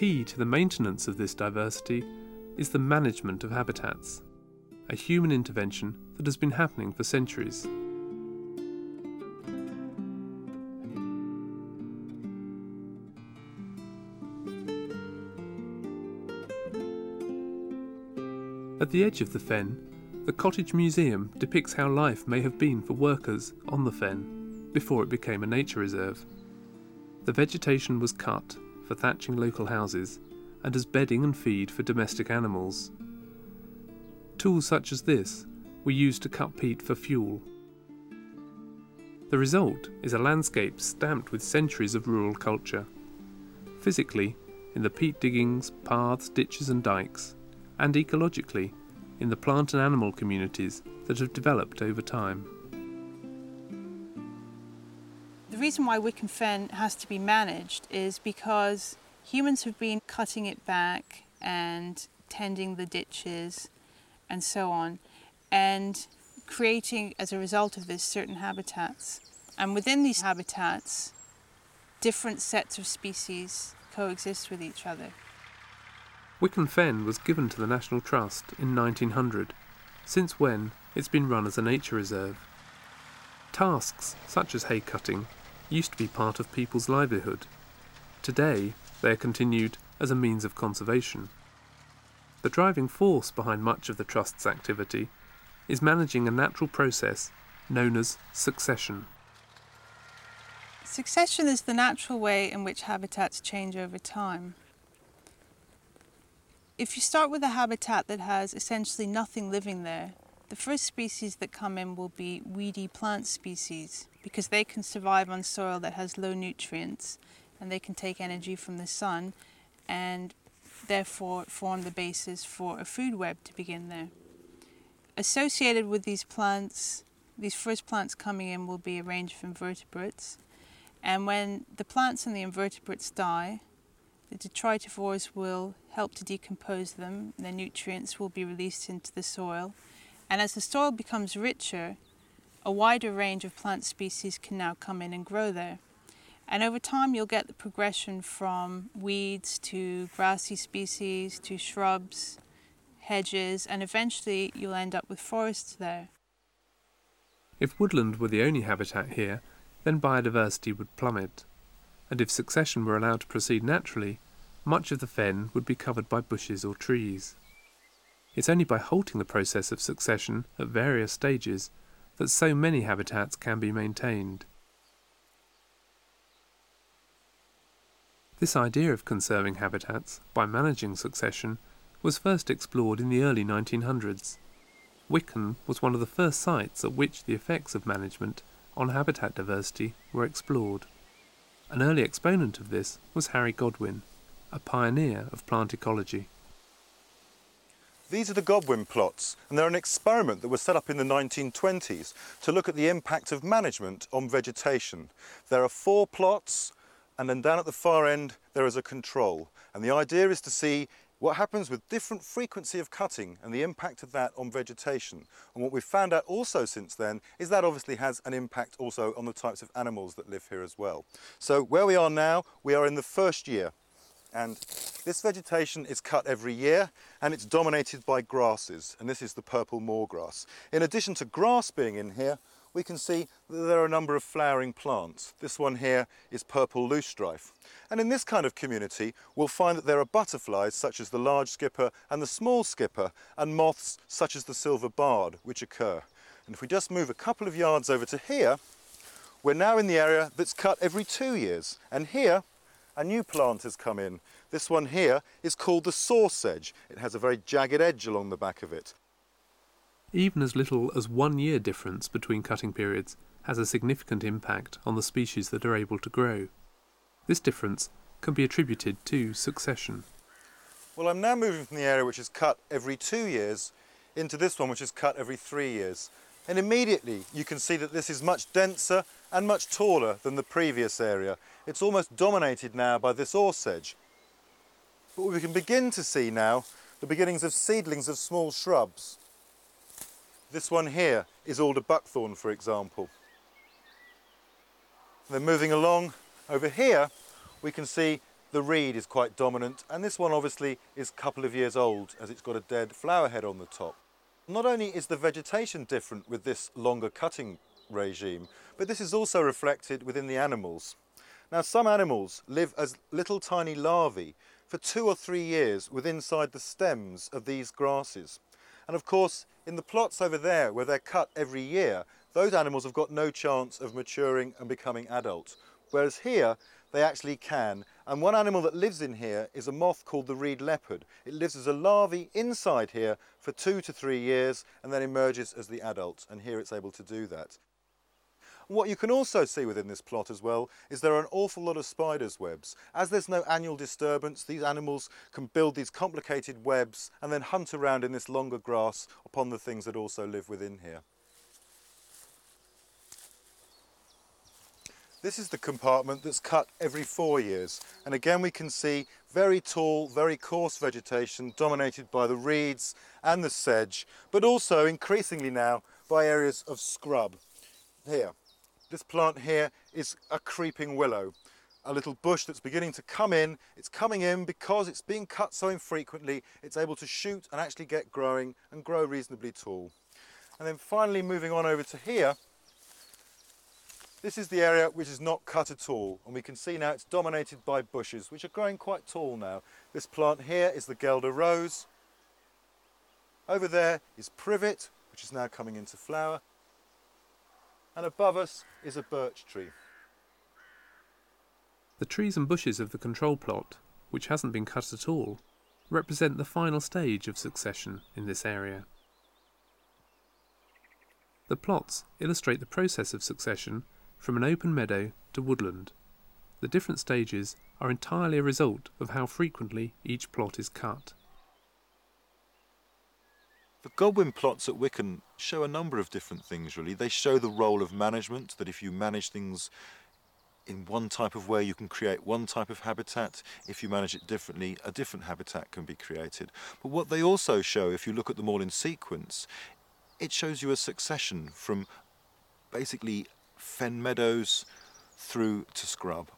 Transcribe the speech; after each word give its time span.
key 0.00 0.24
to 0.24 0.38
the 0.38 0.46
maintenance 0.46 1.08
of 1.08 1.18
this 1.18 1.34
diversity 1.34 2.02
is 2.56 2.70
the 2.70 2.78
management 2.78 3.44
of 3.44 3.50
habitats, 3.50 4.22
a 4.88 4.96
human 4.96 5.30
intervention 5.30 5.94
that 6.16 6.24
has 6.24 6.38
been 6.38 6.52
happening 6.52 6.90
for 6.90 7.04
centuries. 7.04 7.66
At 18.80 18.88
the 18.88 19.04
edge 19.04 19.20
of 19.20 19.34
the 19.34 19.38
fen, 19.38 19.76
the 20.24 20.32
Cottage 20.32 20.72
Museum 20.72 21.30
depicts 21.36 21.74
how 21.74 21.90
life 21.90 22.26
may 22.26 22.40
have 22.40 22.56
been 22.56 22.80
for 22.80 22.94
workers 22.94 23.52
on 23.68 23.84
the 23.84 23.92
fen 23.92 24.70
before 24.72 25.02
it 25.02 25.10
became 25.10 25.42
a 25.42 25.46
nature 25.46 25.80
reserve. 25.80 26.24
The 27.26 27.32
vegetation 27.32 28.00
was 28.00 28.12
cut 28.12 28.56
for 28.90 28.96
thatching 28.96 29.36
local 29.36 29.66
houses 29.66 30.18
and 30.64 30.74
as 30.74 30.84
bedding 30.84 31.22
and 31.22 31.36
feed 31.36 31.70
for 31.70 31.84
domestic 31.84 32.28
animals. 32.28 32.90
Tools 34.36 34.66
such 34.66 34.90
as 34.90 35.02
this 35.02 35.46
were 35.84 35.92
used 35.92 36.22
to 36.22 36.28
cut 36.28 36.56
peat 36.56 36.82
for 36.82 36.96
fuel. 36.96 37.40
The 39.30 39.38
result 39.38 39.90
is 40.02 40.12
a 40.12 40.18
landscape 40.18 40.80
stamped 40.80 41.30
with 41.30 41.40
centuries 41.40 41.94
of 41.94 42.08
rural 42.08 42.34
culture. 42.34 42.84
Physically, 43.80 44.34
in 44.74 44.82
the 44.82 44.90
peat 44.90 45.20
diggings, 45.20 45.70
paths, 45.84 46.28
ditches, 46.28 46.68
and 46.68 46.82
dikes, 46.82 47.36
and 47.78 47.94
ecologically 47.94 48.72
in 49.20 49.28
the 49.28 49.36
plant 49.36 49.72
and 49.72 49.80
animal 49.80 50.10
communities 50.10 50.82
that 51.06 51.20
have 51.20 51.32
developed 51.32 51.80
over 51.80 52.02
time. 52.02 52.44
Reason 55.70 55.86
why 55.86 56.00
Wicken 56.00 56.28
Fen 56.28 56.68
has 56.70 56.96
to 56.96 57.08
be 57.08 57.16
managed 57.16 57.86
is 57.92 58.18
because 58.18 58.96
humans 59.22 59.62
have 59.62 59.78
been 59.78 60.00
cutting 60.08 60.46
it 60.46 60.66
back 60.66 61.22
and 61.40 62.08
tending 62.28 62.74
the 62.74 62.86
ditches 62.86 63.68
and 64.28 64.42
so 64.42 64.72
on, 64.72 64.98
and 65.52 66.08
creating, 66.44 67.14
as 67.20 67.32
a 67.32 67.38
result 67.38 67.76
of 67.76 67.86
this, 67.86 68.02
certain 68.02 68.34
habitats. 68.34 69.20
And 69.56 69.72
within 69.72 70.02
these 70.02 70.22
habitats, 70.22 71.12
different 72.00 72.42
sets 72.42 72.76
of 72.76 72.84
species 72.84 73.76
coexist 73.94 74.50
with 74.50 74.60
each 74.60 74.84
other. 74.84 75.12
Wicken 76.40 76.68
Fen 76.68 77.04
was 77.04 77.18
given 77.18 77.48
to 77.48 77.60
the 77.60 77.68
National 77.68 78.00
Trust 78.00 78.42
in 78.58 78.74
1900, 78.74 79.54
since 80.04 80.40
when 80.40 80.72
it's 80.96 81.06
been 81.06 81.28
run 81.28 81.46
as 81.46 81.56
a 81.56 81.62
nature 81.62 81.94
reserve. 81.94 82.38
Tasks 83.52 84.16
such 84.26 84.56
as 84.56 84.64
hay 84.64 84.80
cutting 84.80 85.28
used 85.70 85.92
to 85.92 85.98
be 85.98 86.08
part 86.08 86.38
of 86.40 86.52
people's 86.52 86.88
livelihood. 86.88 87.46
Today, 88.22 88.74
they 89.00 89.10
are 89.10 89.16
continued 89.16 89.78
as 89.98 90.10
a 90.10 90.14
means 90.14 90.44
of 90.44 90.54
conservation. 90.54 91.28
The 92.42 92.50
driving 92.50 92.88
force 92.88 93.30
behind 93.30 93.62
much 93.62 93.88
of 93.88 93.96
the 93.96 94.04
Trust's 94.04 94.46
activity 94.46 95.08
is 95.68 95.80
managing 95.80 96.26
a 96.26 96.30
natural 96.30 96.68
process 96.68 97.30
known 97.68 97.96
as 97.96 98.18
succession. 98.32 99.06
Succession 100.84 101.46
is 101.46 101.62
the 101.62 101.74
natural 101.74 102.18
way 102.18 102.50
in 102.50 102.64
which 102.64 102.82
habitats 102.82 103.40
change 103.40 103.76
over 103.76 103.98
time. 103.98 104.54
If 106.76 106.96
you 106.96 107.02
start 107.02 107.30
with 107.30 107.42
a 107.42 107.48
habitat 107.48 108.08
that 108.08 108.20
has 108.20 108.54
essentially 108.54 109.06
nothing 109.06 109.50
living 109.50 109.84
there, 109.84 110.14
the 110.50 110.56
first 110.56 110.84
species 110.84 111.36
that 111.36 111.52
come 111.52 111.78
in 111.78 111.94
will 111.94 112.10
be 112.10 112.42
weedy 112.44 112.88
plant 112.88 113.26
species 113.26 114.08
because 114.22 114.48
they 114.48 114.64
can 114.64 114.82
survive 114.82 115.30
on 115.30 115.44
soil 115.44 115.78
that 115.80 115.94
has 115.94 116.18
low 116.18 116.34
nutrients 116.34 117.18
and 117.60 117.70
they 117.70 117.78
can 117.78 117.94
take 117.94 118.20
energy 118.20 118.56
from 118.56 118.76
the 118.76 118.86
sun 118.86 119.32
and 119.88 120.34
therefore 120.88 121.44
form 121.44 121.82
the 121.82 121.90
basis 121.92 122.44
for 122.44 122.80
a 122.80 122.84
food 122.84 123.14
web 123.14 123.36
to 123.44 123.54
begin 123.54 123.88
there. 123.88 124.08
Associated 125.16 125.86
with 125.86 126.02
these 126.02 126.24
plants, 126.24 127.04
these 127.38 127.54
first 127.54 127.86
plants 127.86 128.16
coming 128.16 128.48
in 128.48 128.66
will 128.66 128.78
be 128.78 128.98
a 128.98 129.04
range 129.04 129.34
of 129.34 129.44
invertebrates. 129.44 130.36
And 131.00 131.26
when 131.26 131.64
the 131.76 131.84
plants 131.84 132.26
and 132.26 132.34
the 132.34 132.42
invertebrates 132.42 133.10
die, 133.10 133.60
the 134.30 134.36
detritivores 134.36 135.30
will 135.32 135.74
help 135.90 136.14
to 136.16 136.24
decompose 136.24 136.92
them, 136.92 137.34
their 137.38 137.52
nutrients 137.52 138.18
will 138.18 138.28
be 138.28 138.44
released 138.44 138.88
into 138.88 139.12
the 139.12 139.22
soil. 139.22 139.74
And 140.30 140.40
as 140.40 140.54
the 140.54 140.62
soil 140.62 140.92
becomes 140.92 141.36
richer, 141.36 141.96
a 142.64 142.72
wider 142.72 143.12
range 143.12 143.44
of 143.44 143.54
plant 143.54 143.84
species 143.84 144.38
can 144.38 144.56
now 144.56 144.76
come 144.80 145.02
in 145.02 145.12
and 145.12 145.26
grow 145.26 145.52
there. 145.52 145.80
And 146.48 146.62
over 146.62 146.78
time, 146.78 147.14
you'll 147.14 147.26
get 147.26 147.48
the 147.48 147.52
progression 147.52 148.22
from 148.22 148.88
weeds 148.94 149.58
to 149.58 150.08
grassy 150.16 150.56
species 150.56 151.38
to 151.40 151.58
shrubs, 151.58 152.38
hedges, 153.00 153.66
and 153.66 153.82
eventually 153.82 154.52
you'll 154.54 154.74
end 154.74 154.94
up 154.94 155.04
with 155.08 155.20
forests 155.20 155.74
there. 155.74 156.08
If 157.58 157.78
woodland 157.78 158.16
were 158.20 158.28
the 158.28 158.42
only 158.42 158.62
habitat 158.62 159.10
here, 159.10 159.42
then 159.84 160.00
biodiversity 160.00 160.76
would 160.76 160.94
plummet 160.96 161.44
and 162.10 162.20
if 162.20 162.30
succession 162.30 162.84
were 162.84 162.96
allowed 162.96 163.20
to 163.20 163.26
proceed 163.28 163.62
naturally, 163.62 164.18
much 164.64 164.90
of 164.90 164.98
the 164.98 165.06
fen 165.06 165.50
would 165.54 165.64
be 165.64 165.76
covered 165.76 166.08
by 166.08 166.20
bushes 166.20 166.64
or 166.64 166.74
trees. 166.74 167.36
It's 168.34 168.48
only 168.48 168.64
by 168.64 168.78
halting 168.78 169.18
the 169.18 169.24
process 169.24 169.72
of 169.72 169.80
succession 169.80 170.46
at 170.58 170.68
various 170.68 171.12
stages 171.12 171.70
that 172.16 172.28
so 172.28 172.54
many 172.54 172.82
habitats 172.82 173.34
can 173.36 173.58
be 173.58 173.72
maintained. 173.72 174.44
This 178.38 178.56
idea 178.56 178.92
of 178.92 179.04
conserving 179.04 179.56
habitats 179.56 180.20
by 180.32 180.46
managing 180.46 180.96
succession 180.96 181.58
was 182.02 182.18
first 182.18 182.48
explored 182.48 183.00
in 183.00 183.10
the 183.10 183.22
early 183.22 183.44
1900s. 183.44 184.38
Wicken 185.10 185.56
was 185.66 185.82
one 185.82 185.92
of 185.92 186.00
the 186.00 186.06
first 186.06 186.40
sites 186.40 186.84
at 186.84 186.94
which 186.94 187.24
the 187.24 187.34
effects 187.34 187.74
of 187.74 187.84
management 187.84 188.42
on 188.76 188.90
habitat 188.90 189.34
diversity 189.34 189.94
were 190.12 190.24
explored. 190.24 190.86
An 191.68 191.82
early 191.82 192.02
exponent 192.02 192.58
of 192.60 192.70
this 192.70 192.98
was 193.12 193.28
Harry 193.28 193.52
Godwin, 193.52 194.02
a 194.52 194.58
pioneer 194.58 195.28
of 195.32 195.44
plant 195.46 195.74
ecology. 195.74 196.28
These 198.10 198.28
are 198.28 198.34
the 198.34 198.42
Godwin 198.42 198.86
plots, 198.86 199.36
and 199.48 199.56
they're 199.56 199.68
an 199.68 199.76
experiment 199.76 200.42
that 200.42 200.48
was 200.48 200.60
set 200.60 200.74
up 200.74 200.90
in 200.90 200.96
the 200.96 201.04
1920s 201.04 202.12
to 202.40 202.50
look 202.50 202.68
at 202.68 202.74
the 202.74 202.88
impact 202.88 203.30
of 203.30 203.44
management 203.44 204.08
on 204.12 204.28
vegetation. 204.28 205.10
There 205.48 205.62
are 205.62 205.68
four 205.68 206.08
plots, 206.08 206.72
and 207.16 207.30
then 207.30 207.40
down 207.40 207.60
at 207.60 207.66
the 207.66 207.72
far 207.72 208.08
end 208.08 208.34
there 208.52 208.66
is 208.66 208.74
a 208.74 208.82
control. 208.82 209.48
And 209.72 209.84
the 209.84 209.94
idea 209.94 210.28
is 210.28 210.40
to 210.40 210.50
see 210.50 210.88
what 211.20 211.36
happens 211.36 211.70
with 211.70 211.88
different 211.88 212.24
frequency 212.24 212.80
of 212.80 212.90
cutting 212.90 213.38
and 213.44 213.54
the 213.54 213.62
impact 213.62 214.02
of 214.02 214.10
that 214.10 214.32
on 214.36 214.50
vegetation. 214.50 215.26
And 215.54 215.62
what 215.62 215.70
we've 215.70 215.84
found 215.84 216.12
out 216.12 216.24
also 216.26 216.64
since 216.64 216.96
then 216.96 217.20
is 217.38 217.48
that 217.50 217.64
obviously 217.64 217.94
has 217.94 218.20
an 218.24 218.34
impact 218.34 218.74
also 218.80 219.14
on 219.16 219.24
the 219.24 219.32
types 219.32 219.62
of 219.62 219.70
animals 219.76 220.16
that 220.16 220.28
live 220.28 220.48
here 220.50 220.62
as 220.62 220.76
well. 220.76 221.04
So 221.38 221.62
where 221.62 221.86
we 221.86 221.94
are 221.94 222.10
now, 222.10 222.42
we 222.64 222.74
are 222.74 222.88
in 222.88 222.96
the 222.96 223.04
first 223.04 223.46
year. 223.46 223.70
And 224.32 224.56
this 225.04 225.22
vegetation 225.22 225.86
is 225.86 226.00
cut 226.00 226.26
every 226.26 226.54
year 226.54 226.90
and 227.20 227.34
it's 227.34 227.44
dominated 227.44 228.06
by 228.06 228.22
grasses. 228.22 228.96
And 229.00 229.08
this 229.08 229.22
is 229.22 229.34
the 229.34 229.42
purple 229.42 229.80
moor 229.80 230.06
grass. 230.06 230.46
In 230.72 230.82
addition 230.82 231.14
to 231.16 231.24
grass 231.24 231.70
being 231.70 231.96
in 231.96 232.12
here, 232.12 232.38
we 232.72 232.84
can 232.84 232.98
see 232.98 233.26
that 233.48 233.56
there 233.56 233.80
are 233.80 233.86
a 233.86 233.88
number 233.88 234.14
of 234.14 234.22
flowering 234.22 234.72
plants. 234.72 235.34
This 235.40 235.58
one 235.58 235.76
here 235.76 236.06
is 236.30 236.44
purple 236.44 236.88
loosestrife. 236.88 237.50
And 237.90 238.00
in 238.00 238.08
this 238.08 238.22
kind 238.22 238.46
of 238.46 238.54
community, 238.54 239.12
we'll 239.34 239.48
find 239.48 239.76
that 239.76 239.86
there 239.86 239.98
are 239.98 240.04
butterflies 240.04 240.74
such 240.74 241.00
as 241.00 241.10
the 241.10 241.18
large 241.18 241.48
skipper 241.48 241.90
and 242.08 242.22
the 242.22 242.28
small 242.28 242.62
skipper, 242.62 243.10
and 243.36 243.56
moths 243.56 243.98
such 244.06 244.36
as 244.36 244.44
the 244.44 244.54
silver 244.54 244.88
barred, 244.88 245.36
which 245.42 245.62
occur. 245.62 246.02
And 246.46 246.54
if 246.54 246.62
we 246.62 246.68
just 246.68 246.90
move 246.90 247.10
a 247.10 247.14
couple 247.14 247.48
of 247.48 247.56
yards 247.56 247.90
over 247.90 248.06
to 248.06 248.18
here, 248.18 248.56
we're 249.42 249.54
now 249.54 249.78
in 249.78 249.86
the 249.86 249.98
area 249.98 250.30
that's 250.36 250.52
cut 250.52 250.78
every 250.80 251.04
two 251.04 251.34
years. 251.34 251.78
And 251.90 252.06
here, 252.06 252.44
a 252.96 253.04
new 253.04 253.22
plant 253.22 253.62
has 253.62 253.76
come 253.76 253.98
in. 253.98 254.20
This 254.50 254.68
one 254.68 254.86
here 254.86 255.22
is 255.42 255.54
called 255.54 255.84
the 255.84 255.92
saw 255.92 256.28
sedge. 256.28 256.74
It 256.88 256.98
has 256.98 257.14
a 257.14 257.18
very 257.18 257.40
jagged 257.44 257.80
edge 257.80 258.06
along 258.06 258.30
the 258.30 258.36
back 258.36 258.62
of 258.62 258.72
it. 258.72 258.94
Even 260.12 260.42
as 260.42 260.56
little 260.56 260.90
as 260.96 261.08
one 261.08 261.38
year 261.38 261.58
difference 261.58 262.08
between 262.08 262.42
cutting 262.42 262.72
periods 262.72 263.16
has 263.42 263.58
a 263.58 263.66
significant 263.66 264.24
impact 264.24 264.78
on 264.84 264.96
the 264.96 265.02
species 265.02 265.50
that 265.50 265.64
are 265.64 265.76
able 265.76 265.98
to 265.98 266.10
grow. 266.10 266.48
This 267.26 267.40
difference 267.40 267.90
can 268.20 268.34
be 268.34 268.44
attributed 268.44 268.96
to 269.06 269.32
succession. 269.32 270.04
Well, 270.96 271.08
I'm 271.08 271.20
now 271.20 271.36
moving 271.36 271.64
from 271.64 271.76
the 271.76 271.84
area 271.84 272.04
which 272.04 272.18
is 272.18 272.28
cut 272.28 272.58
every 272.70 272.96
two 272.96 273.26
years 273.26 273.72
into 274.16 274.36
this 274.36 274.58
one 274.58 274.68
which 274.68 274.82
is 274.82 274.90
cut 274.90 275.16
every 275.16 275.36
three 275.36 275.72
years. 275.72 276.10
And 276.48 276.58
immediately 276.58 277.22
you 277.32 277.44
can 277.44 277.58
see 277.58 277.76
that 277.76 277.92
this 277.92 278.10
is 278.10 278.22
much 278.22 278.52
denser 278.52 279.04
and 279.32 279.46
much 279.46 279.68
taller 279.68 280.18
than 280.22 280.34
the 280.34 280.42
previous 280.42 281.00
area. 281.00 281.36
It's 281.66 281.82
almost 281.82 282.16
dominated 282.16 282.74
now 282.74 282.98
by 282.98 283.12
this 283.12 283.34
ore. 283.34 283.52
But 285.16 285.22
we 285.24 285.40
can 285.40 285.52
begin 285.52 285.90
to 285.92 286.02
see 286.02 286.30
now 286.30 286.64
the 287.00 287.06
beginnings 287.06 287.42
of 287.42 287.52
seedlings 287.52 288.08
of 288.08 288.18
small 288.18 288.50
shrubs. 288.52 289.18
This 290.52 290.70
one 290.70 290.88
here 290.88 291.26
is 291.46 291.60
alder 291.60 291.80
buckthorn, 291.80 292.34
for 292.34 292.50
example. 292.50 293.08
then 295.28 295.44
moving 295.44 295.70
along 295.70 296.12
over 296.48 296.68
here, 296.68 297.08
we 297.62 297.70
can 297.70 297.86
see 297.86 298.20
the 298.52 298.62
reed 298.62 298.96
is 298.96 299.06
quite 299.06 299.36
dominant 299.36 299.84
and 299.88 300.02
this 300.02 300.18
one 300.18 300.32
obviously 300.32 300.76
is 300.96 301.10
a 301.10 301.12
couple 301.12 301.44
of 301.44 301.54
years 301.54 301.76
old 301.76 302.16
as 302.20 302.30
it's 302.30 302.40
got 302.40 302.56
a 302.56 302.60
dead 302.60 302.92
flower 302.92 303.28
head 303.28 303.44
on 303.44 303.58
the 303.58 303.66
top. 303.66 303.94
Not 304.48 304.66
only 304.66 304.88
is 304.88 305.06
the 305.06 305.16
vegetation 305.16 305.84
different 305.84 306.28
with 306.28 306.42
this 306.42 306.72
longer 306.74 307.10
cutting 307.10 307.58
regime, 307.90 308.48
but 308.76 308.88
this 308.88 309.00
is 309.00 309.12
also 309.12 309.40
reflected 309.40 310.02
within 310.02 310.26
the 310.26 310.36
animals. 310.36 310.96
Now 311.52 311.62
some 311.62 311.86
animals 311.86 312.42
live 312.46 312.74
as 312.78 312.96
little 313.10 313.40
tiny 313.40 313.74
larvae 313.74 314.34
for 314.66 314.78
two 314.78 315.06
or 315.06 315.16
three 315.16 315.42
years 315.42 315.90
within 315.90 316.16
inside 316.16 316.52
the 316.52 316.60
stems 316.60 317.28
of 317.32 317.44
these 317.44 317.72
grasses. 317.72 318.38
And 318.86 318.94
of 318.94 319.04
course, 319.04 319.46
in 319.66 319.76
the 319.76 319.82
plots 319.82 320.20
over 320.20 320.38
there 320.38 320.72
where 320.72 320.84
they're 320.84 320.98
cut 321.00 321.30
every 321.34 321.62
year, 321.62 322.04
those 322.32 322.54
animals 322.54 322.84
have 322.84 322.92
got 322.92 323.10
no 323.10 323.30
chance 323.30 323.80
of 323.80 323.94
maturing 323.94 324.54
and 324.58 324.68
becoming 324.68 325.08
adult. 325.08 325.56
Whereas 325.90 326.18
here, 326.18 326.56
they 326.92 327.02
actually 327.02 327.36
can. 327.36 327.84
And 328.06 328.22
one 328.22 328.34
animal 328.34 328.62
that 328.62 328.74
lives 328.74 329.02
in 329.02 329.14
here 329.14 329.48
is 329.54 329.68
a 329.68 329.72
moth 329.72 330.04
called 330.04 330.26
the 330.26 330.36
reed 330.36 330.60
leopard. 330.60 331.04
It 331.24 331.34
lives 331.34 331.56
as 331.56 331.66
a 331.66 331.72
larvae 331.72 332.30
inside 332.32 332.92
here 332.92 333.16
for 333.38 333.52
two 333.52 333.80
to 333.80 333.92
three 333.92 334.20
years 334.20 334.64
and 334.82 334.92
then 334.92 335.02
emerges 335.02 335.52
as 335.52 335.66
the 335.66 335.82
adult. 335.82 336.26
And 336.30 336.42
here 336.42 336.60
it's 336.60 336.72
able 336.72 336.92
to 336.92 337.02
do 337.02 337.26
that. 337.28 337.58
What 338.70 338.88
you 338.88 338.94
can 338.94 339.10
also 339.10 339.44
see 339.46 339.66
within 339.66 339.88
this 339.88 340.00
plot 340.00 340.30
as 340.30 340.44
well 340.44 340.70
is 340.90 341.00
there 341.00 341.14
are 341.14 341.18
an 341.18 341.26
awful 341.32 341.64
lot 341.64 341.76
of 341.76 341.84
spiders' 341.84 342.38
webs. 342.38 342.76
As 342.94 343.10
there's 343.10 343.28
no 343.28 343.42
annual 343.50 343.74
disturbance, 343.74 344.44
these 344.44 344.62
animals 344.62 345.10
can 345.32 345.46
build 345.46 345.74
these 345.74 345.90
complicated 345.90 346.64
webs 346.64 347.10
and 347.20 347.32
then 347.32 347.40
hunt 347.40 347.74
around 347.74 348.04
in 348.04 348.12
this 348.12 348.28
longer 348.28 348.58
grass 348.58 349.08
upon 349.26 349.50
the 349.50 349.58
things 349.58 349.86
that 349.86 349.96
also 349.96 350.24
live 350.24 350.48
within 350.48 350.78
here. 350.84 351.00
This 355.20 355.40
is 355.40 355.48
the 355.48 355.58
compartment 355.58 356.22
that's 356.22 356.38
cut 356.38 356.68
every 356.80 357.02
four 357.02 357.40
years. 357.40 357.80
And 358.06 358.14
again, 358.14 358.40
we 358.40 358.52
can 358.52 358.70
see 358.70 359.06
very 359.32 359.60
tall, 359.60 360.06
very 360.06 360.36
coarse 360.36 360.78
vegetation 360.78 361.54
dominated 361.56 362.08
by 362.12 362.28
the 362.28 362.36
reeds 362.36 362.94
and 363.24 363.42
the 363.42 363.50
sedge, 363.50 364.06
but 364.30 364.44
also 364.44 364.86
increasingly 364.86 365.50
now 365.50 365.82
by 366.08 366.24
areas 366.24 366.62
of 366.68 366.78
scrub. 366.78 367.34
Here, 368.08 368.30
this 368.90 369.02
plant 369.04 369.38
here 369.38 369.70
is 369.94 370.16
a 370.30 370.38
creeping 370.38 370.96
willow, 370.96 371.32
a 371.84 371.92
little 371.92 372.16
bush 372.22 372.44
that's 372.44 372.60
beginning 372.60 372.92
to 372.92 373.02
come 373.02 373.32
in. 373.32 373.56
It's 373.76 373.88
coming 373.88 374.22
in 374.22 374.44
because 374.44 374.88
it's 374.88 375.00
being 375.00 375.26
cut 375.26 375.54
so 375.54 375.68
infrequently, 375.68 376.42
it's 376.62 376.76
able 376.76 376.96
to 376.96 377.06
shoot 377.06 377.46
and 377.52 377.60
actually 377.60 377.86
get 377.86 378.10
growing 378.10 378.54
and 378.70 378.84
grow 378.84 379.04
reasonably 379.04 379.52
tall. 379.52 379.92
And 380.58 380.66
then 380.66 380.76
finally 380.76 381.22
moving 381.22 381.52
on 381.52 381.66
over 381.66 381.82
to 381.84 381.96
here, 381.96 382.34
this 384.22 384.36
is 384.36 384.48
the 384.48 384.60
area 384.60 384.88
which 384.92 385.08
is 385.08 385.20
not 385.20 385.44
cut 385.46 385.70
at 385.70 385.88
all 385.88 386.20
and 386.26 386.34
we 386.34 386.42
can 386.42 386.54
see 386.54 386.76
now 386.76 386.90
it's 386.90 387.04
dominated 387.04 387.64
by 387.64 387.80
bushes 387.80 388.30
which 388.30 388.44
are 388.44 388.48
growing 388.48 388.76
quite 388.76 389.06
tall 389.06 389.36
now. 389.36 389.62
This 389.94 390.04
plant 390.04 390.42
here 390.42 390.70
is 390.74 390.84
the 390.84 390.94
Guelder 390.94 391.32
Rose. 391.32 391.86
Over 393.48 393.66
there 393.66 394.02
is 394.18 394.28
Privet 394.28 394.90
which 395.10 395.24
is 395.24 395.32
now 395.32 395.48
coming 395.48 395.76
into 395.76 395.96
flower 395.96 396.40
and 397.96 398.06
above 398.06 398.36
us 398.36 398.64
is 398.84 398.96
a 398.96 399.02
birch 399.02 399.44
tree. 399.46 399.68
The 401.98 402.06
trees 402.06 402.36
and 402.36 402.48
bushes 402.48 402.80
of 402.80 402.90
the 402.90 402.98
control 402.98 403.36
plot, 403.36 403.76
which 404.10 404.28
hasn't 404.28 404.52
been 404.52 404.64
cut 404.64 404.92
at 404.92 405.08
all, 405.08 405.40
represent 405.90 406.38
the 406.38 406.44
final 406.44 406.80
stage 406.80 407.28
of 407.28 407.36
succession 407.36 408.00
in 408.16 408.26
this 408.26 408.46
area. 408.46 408.84
The 411.48 411.56
plots 411.56 412.04
illustrate 412.20 412.60
the 412.60 412.66
process 412.66 413.12
of 413.12 413.24
succession 413.24 413.82
from 414.18 414.36
an 414.36 414.44
open 414.44 414.74
meadow 414.74 415.12
to 415.32 415.42
woodland. 415.42 415.92
The 416.60 416.68
different 416.68 417.00
stages 417.00 417.56
are 417.80 417.90
entirely 417.90 418.38
a 418.38 418.42
result 418.42 418.90
of 419.00 419.10
how 419.10 419.26
frequently 419.26 419.94
each 420.04 420.30
plot 420.30 420.58
is 420.58 420.68
cut. 420.68 421.12
The 423.82 423.90
Godwin 423.96 424.32
plots 424.32 424.68
at 424.68 424.74
Wicken 424.74 425.22
show 425.38 425.62
a 425.62 425.68
number 425.68 425.98
of 425.98 426.10
different 426.10 426.44
things 426.44 426.76
really. 426.76 426.92
They 426.92 427.08
show 427.08 427.38
the 427.38 427.48
role 427.48 427.82
of 427.82 427.92
management, 427.92 428.58
that 428.58 428.68
if 428.68 428.82
you 428.82 428.92
manage 428.92 429.30
things 429.30 429.70
in 430.66 430.84
one 430.84 431.08
type 431.08 431.34
of 431.34 431.48
way 431.48 431.62
you 431.62 431.74
can 431.74 431.88
create 431.88 432.26
one 432.26 432.44
type 432.44 432.68
of 432.68 432.80
habitat. 432.80 433.42
If 433.66 433.82
you 433.82 433.88
manage 433.88 434.14
it 434.14 434.26
differently, 434.26 434.76
a 434.84 434.92
different 434.92 435.24
habitat 435.24 435.70
can 435.70 435.84
be 435.84 435.94
created. 435.94 436.52
But 436.82 436.90
what 436.90 437.08
they 437.08 437.22
also 437.22 437.62
show, 437.62 437.90
if 437.90 438.06
you 438.06 438.12
look 438.12 438.28
at 438.28 438.36
them 438.36 438.48
all 438.48 438.60
in 438.60 438.70
sequence, 438.70 439.46
it 440.18 440.30
shows 440.30 440.60
you 440.60 440.70
a 440.70 440.76
succession 440.76 441.50
from 441.54 441.86
basically 442.70 443.26
fen 443.56 444.02
meadows 444.02 444.66
through 445.16 445.64
to 445.74 445.86
scrub. 445.86 446.30